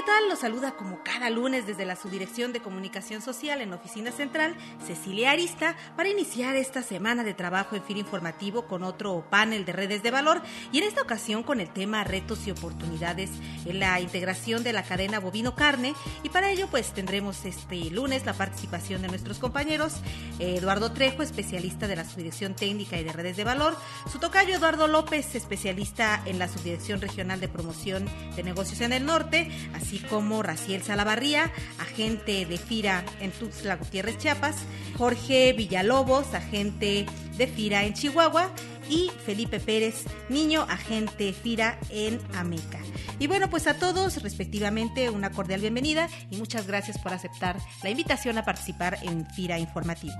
¿Qué 0.00 0.06
tal? 0.06 0.30
Los 0.30 0.38
saluda 0.38 0.72
como 0.76 1.02
cada 1.04 1.28
lunes 1.28 1.66
desde 1.66 1.84
la 1.84 1.94
Subdirección 1.94 2.54
de 2.54 2.60
Comunicación 2.60 3.20
Social 3.20 3.60
en 3.60 3.74
Oficina 3.74 4.10
Central, 4.12 4.56
Cecilia 4.86 5.32
Arista, 5.32 5.76
para 5.94 6.08
iniciar 6.08 6.56
esta 6.56 6.82
semana 6.82 7.22
de 7.22 7.34
trabajo 7.34 7.76
en 7.76 7.82
FIR 7.82 7.98
Informativo 7.98 8.66
con 8.66 8.82
otro 8.82 9.26
panel 9.28 9.66
de 9.66 9.72
redes 9.72 10.02
de 10.02 10.10
valor 10.10 10.40
y 10.72 10.78
en 10.78 10.84
esta 10.84 11.02
ocasión 11.02 11.42
con 11.42 11.60
el 11.60 11.68
tema 11.68 12.02
retos 12.02 12.46
y 12.46 12.50
oportunidades 12.50 13.28
en 13.66 13.78
la 13.78 14.00
integración 14.00 14.64
de 14.64 14.72
la 14.72 14.84
cadena 14.84 15.20
bovino-carne 15.20 15.94
y 16.22 16.30
para 16.30 16.50
ello 16.50 16.66
pues 16.70 16.94
tendremos 16.94 17.44
este 17.44 17.90
lunes 17.90 18.24
la 18.24 18.32
participación 18.32 19.02
de 19.02 19.08
nuestros 19.08 19.38
compañeros 19.38 19.96
Eduardo 20.38 20.92
Trejo, 20.92 21.22
especialista 21.22 21.88
de 21.88 21.96
la 21.96 22.06
Subdirección 22.06 22.54
Técnica 22.54 22.98
y 22.98 23.04
de 23.04 23.12
Redes 23.12 23.36
de 23.36 23.44
Valor, 23.44 23.76
su 24.10 24.18
tocayo 24.18 24.54
Eduardo 24.54 24.86
López, 24.86 25.34
especialista 25.34 26.22
en 26.24 26.38
la 26.38 26.48
Subdirección 26.48 27.02
Regional 27.02 27.38
de 27.38 27.48
Promoción 27.48 28.08
de 28.34 28.42
Negocios 28.42 28.80
en 28.80 28.94
el 28.94 29.04
Norte, 29.04 29.50
así 29.74 29.89
como 29.98 30.42
Raciel 30.42 30.82
Salavarría, 30.82 31.50
agente 31.78 32.46
de 32.46 32.58
FIRA 32.58 33.04
en 33.20 33.30
Tuxtla 33.32 33.76
Gutiérrez, 33.76 34.18
Chiapas, 34.18 34.56
Jorge 34.96 35.52
Villalobos, 35.52 36.32
agente 36.34 37.06
de 37.36 37.46
FIRA 37.46 37.84
en 37.84 37.94
Chihuahua, 37.94 38.52
y 38.90 39.10
Felipe 39.24 39.60
Pérez, 39.60 40.04
niño 40.28 40.66
agente 40.68 41.32
FIRA 41.32 41.78
en 41.90 42.20
Ameca. 42.34 42.80
Y 43.18 43.28
bueno, 43.28 43.48
pues 43.48 43.66
a 43.66 43.74
todos 43.74 44.22
respectivamente 44.22 45.10
una 45.10 45.30
cordial 45.30 45.60
bienvenida 45.60 46.08
y 46.28 46.36
muchas 46.36 46.66
gracias 46.66 46.98
por 46.98 47.12
aceptar 47.12 47.58
la 47.82 47.90
invitación 47.90 48.36
a 48.38 48.44
participar 48.44 48.98
en 49.02 49.26
FIRA 49.30 49.58
Informativo. 49.58 50.16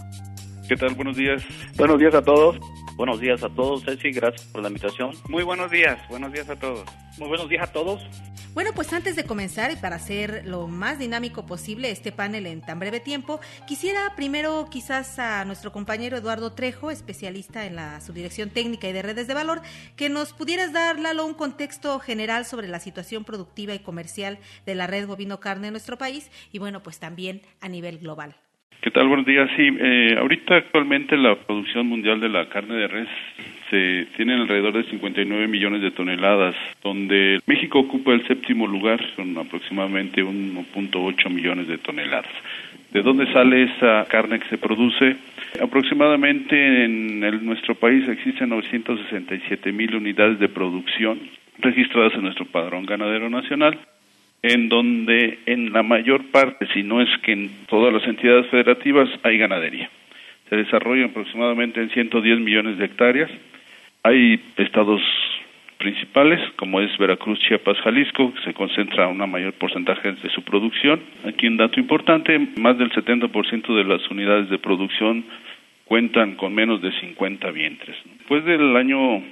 ¿Qué 0.70 0.76
tal? 0.76 0.94
Buenos 0.94 1.16
días. 1.16 1.42
Buenos 1.74 1.98
días 1.98 2.14
a 2.14 2.22
todos. 2.22 2.56
Buenos 2.94 3.18
días 3.18 3.42
a 3.42 3.48
todos, 3.48 3.84
Ceci, 3.84 4.12
gracias 4.12 4.44
por 4.52 4.62
la 4.62 4.68
invitación. 4.68 5.10
Muy 5.28 5.42
buenos 5.42 5.68
días, 5.68 5.98
buenos 6.08 6.32
días 6.32 6.48
a 6.48 6.54
todos. 6.54 6.88
Muy 7.18 7.26
buenos 7.26 7.48
días 7.48 7.68
a 7.68 7.72
todos. 7.72 8.00
Bueno, 8.54 8.70
pues 8.72 8.92
antes 8.92 9.16
de 9.16 9.24
comenzar 9.24 9.72
y 9.72 9.76
para 9.76 9.96
hacer 9.96 10.42
lo 10.46 10.68
más 10.68 11.00
dinámico 11.00 11.44
posible 11.44 11.90
este 11.90 12.12
panel 12.12 12.46
en 12.46 12.60
tan 12.60 12.78
breve 12.78 13.00
tiempo, 13.00 13.40
quisiera 13.66 14.14
primero 14.14 14.68
quizás 14.70 15.18
a 15.18 15.44
nuestro 15.44 15.72
compañero 15.72 16.16
Eduardo 16.16 16.52
Trejo, 16.52 16.92
especialista 16.92 17.66
en 17.66 17.74
la 17.74 18.00
Subdirección 18.00 18.50
Técnica 18.50 18.88
y 18.88 18.92
de 18.92 19.02
Redes 19.02 19.26
de 19.26 19.34
Valor, 19.34 19.62
que 19.96 20.08
nos 20.08 20.32
pudieras 20.32 20.72
dar, 20.72 21.00
Lalo, 21.00 21.26
un 21.26 21.34
contexto 21.34 21.98
general 21.98 22.46
sobre 22.46 22.68
la 22.68 22.78
situación 22.78 23.24
productiva 23.24 23.74
y 23.74 23.80
comercial 23.80 24.38
de 24.66 24.76
la 24.76 24.86
red 24.86 25.08
bovino-carne 25.08 25.66
en 25.66 25.72
nuestro 25.72 25.98
país 25.98 26.30
y 26.52 26.60
bueno, 26.60 26.80
pues 26.80 27.00
también 27.00 27.42
a 27.60 27.68
nivel 27.68 27.98
global. 27.98 28.36
¿Qué 28.82 28.90
tal? 28.90 29.08
Buenos 29.08 29.26
días. 29.26 29.50
Sí, 29.56 29.68
eh, 29.78 30.16
ahorita 30.18 30.56
actualmente 30.56 31.14
la 31.18 31.34
producción 31.34 31.86
mundial 31.86 32.18
de 32.18 32.30
la 32.30 32.48
carne 32.48 32.76
de 32.76 32.88
res 32.88 33.08
se 33.68 34.06
tiene 34.16 34.32
alrededor 34.32 34.72
de 34.72 34.84
59 34.84 35.48
millones 35.48 35.82
de 35.82 35.90
toneladas, 35.90 36.54
donde 36.82 37.40
México 37.44 37.80
ocupa 37.80 38.14
el 38.14 38.26
séptimo 38.26 38.66
lugar 38.66 38.98
con 39.16 39.36
aproximadamente 39.36 40.24
1.8 40.24 41.28
millones 41.28 41.68
de 41.68 41.76
toneladas. 41.76 42.32
¿De 42.90 43.02
dónde 43.02 43.30
sale 43.34 43.64
esa 43.64 44.06
carne 44.08 44.40
que 44.40 44.48
se 44.48 44.56
produce? 44.56 45.14
Aproximadamente 45.62 46.84
en 46.84 47.20
nuestro 47.44 47.74
país 47.74 48.08
existen 48.08 48.48
967 48.48 49.72
mil 49.72 49.94
unidades 49.94 50.38
de 50.38 50.48
producción 50.48 51.20
registradas 51.58 52.14
en 52.14 52.22
nuestro 52.22 52.46
padrón 52.46 52.86
ganadero 52.86 53.28
nacional 53.28 53.78
en 54.42 54.68
donde 54.68 55.38
en 55.46 55.72
la 55.72 55.82
mayor 55.82 56.30
parte, 56.30 56.66
si 56.72 56.82
no 56.82 57.00
es 57.00 57.08
que 57.22 57.32
en 57.32 57.50
todas 57.68 57.92
las 57.92 58.04
entidades 58.06 58.46
federativas, 58.46 59.08
hay 59.22 59.38
ganadería. 59.38 59.90
Se 60.48 60.56
desarrolla 60.56 61.06
aproximadamente 61.06 61.80
en 61.80 61.90
110 61.90 62.40
millones 62.40 62.78
de 62.78 62.86
hectáreas. 62.86 63.30
Hay 64.02 64.40
estados 64.56 65.02
principales, 65.78 66.40
como 66.56 66.80
es 66.80 66.96
Veracruz, 66.98 67.38
Chiapas, 67.40 67.78
Jalisco, 67.78 68.34
que 68.34 68.40
se 68.42 68.54
concentra 68.54 69.08
un 69.08 69.18
mayor 69.30 69.52
porcentaje 69.54 70.12
de 70.12 70.30
su 70.30 70.42
producción. 70.42 71.00
Aquí 71.26 71.46
un 71.46 71.56
dato 71.56 71.80
importante, 71.80 72.38
más 72.58 72.76
del 72.78 72.90
70% 72.90 73.74
de 73.74 73.84
las 73.84 74.10
unidades 74.10 74.50
de 74.50 74.58
producción 74.58 75.24
cuentan 75.84 76.36
con 76.36 76.54
menos 76.54 76.82
de 76.82 76.92
50 77.00 77.50
vientres. 77.50 77.96
Después 78.18 78.44
del 78.44 78.76
año 78.76 79.22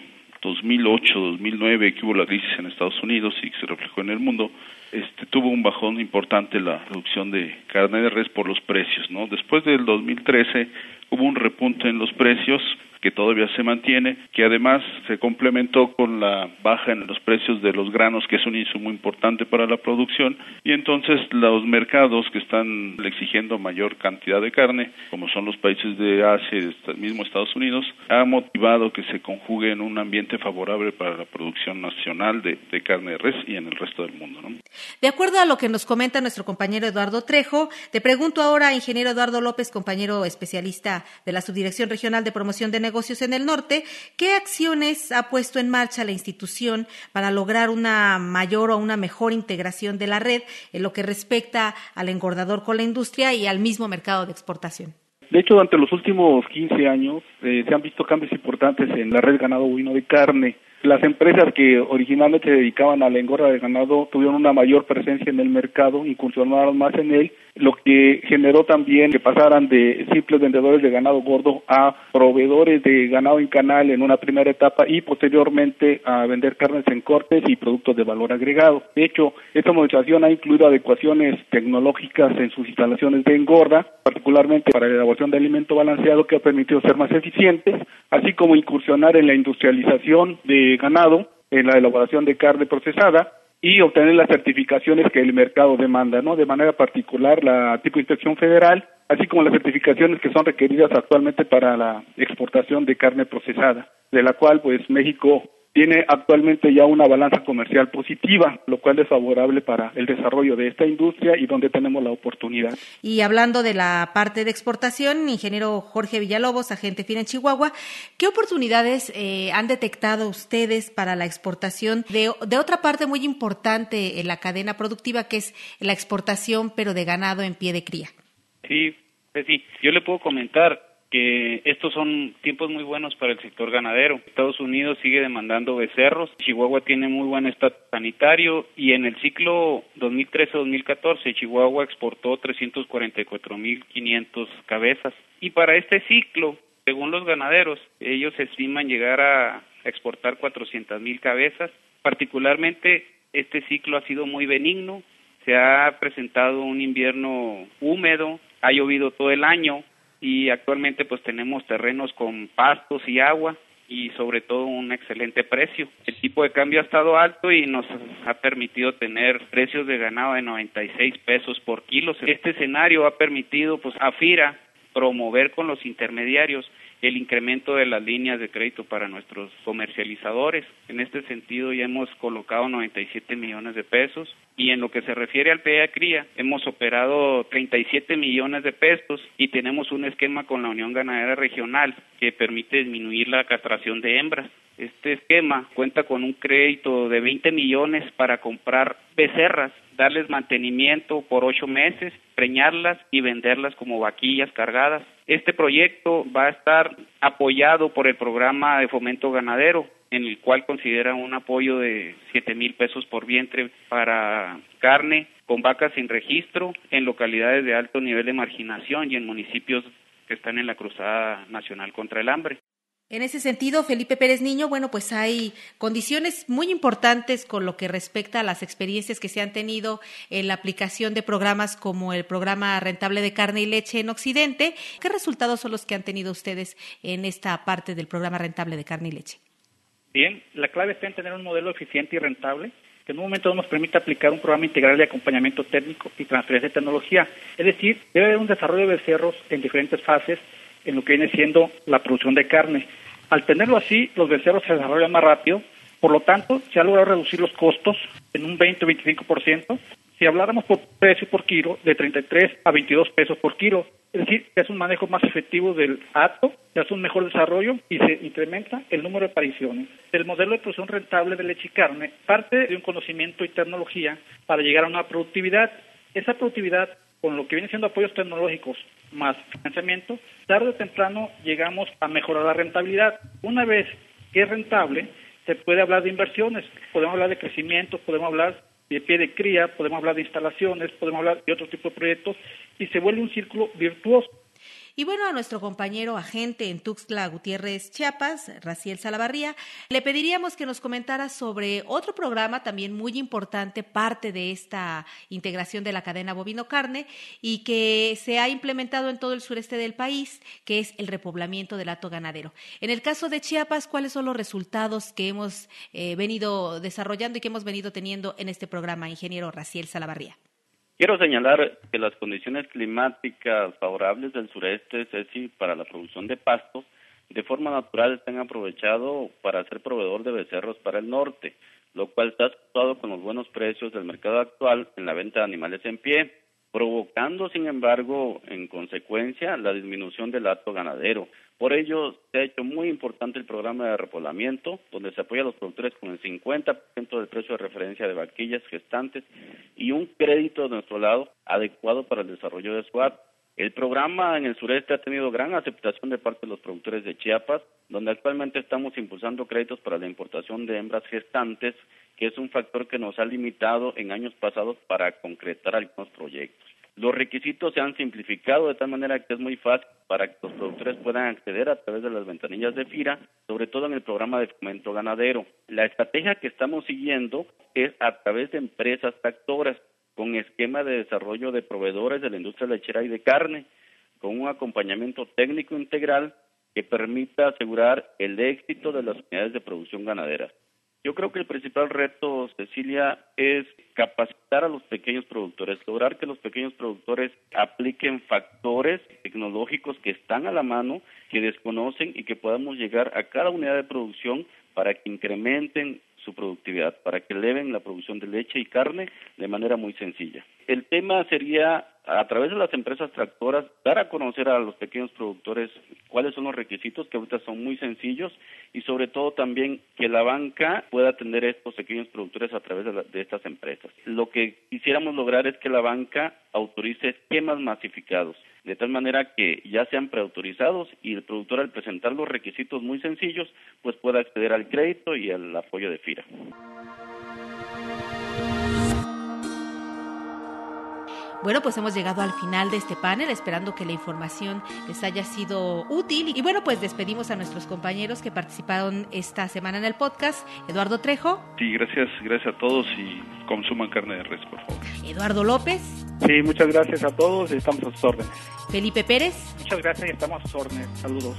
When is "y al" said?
53.35-53.59, 435.17-435.57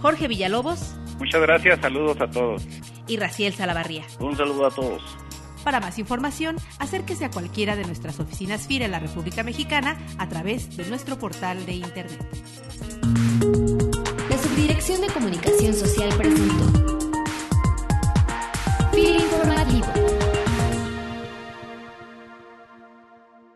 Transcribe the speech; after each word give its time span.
Jorge 0.00 0.28
Villalobos. 0.28 0.96
Muchas 1.18 1.42
gracias, 1.42 1.80
saludos 1.80 2.20
a 2.20 2.30
todos. 2.30 2.66
Y 3.06 3.16
Raciel 3.16 3.52
Salavarría. 3.52 4.04
Un 4.20 4.36
saludo 4.36 4.66
a 4.66 4.70
todos. 4.70 5.02
Para 5.64 5.80
más 5.80 5.98
información, 5.98 6.56
acérquese 6.78 7.24
a 7.24 7.30
cualquiera 7.30 7.76
de 7.76 7.84
nuestras 7.84 8.18
oficinas 8.20 8.66
FIRA 8.66 8.86
en 8.86 8.92
la 8.92 8.98
República 8.98 9.42
Mexicana 9.42 9.96
a 10.18 10.28
través 10.28 10.76
de 10.76 10.86
nuestro 10.86 11.18
portal 11.18 11.66
de 11.66 11.72
Internet. 11.74 12.26
La 14.28 14.38
Subdirección 14.38 15.00
de 15.00 15.08
Comunicación 15.08 15.74
Social. 15.74 16.10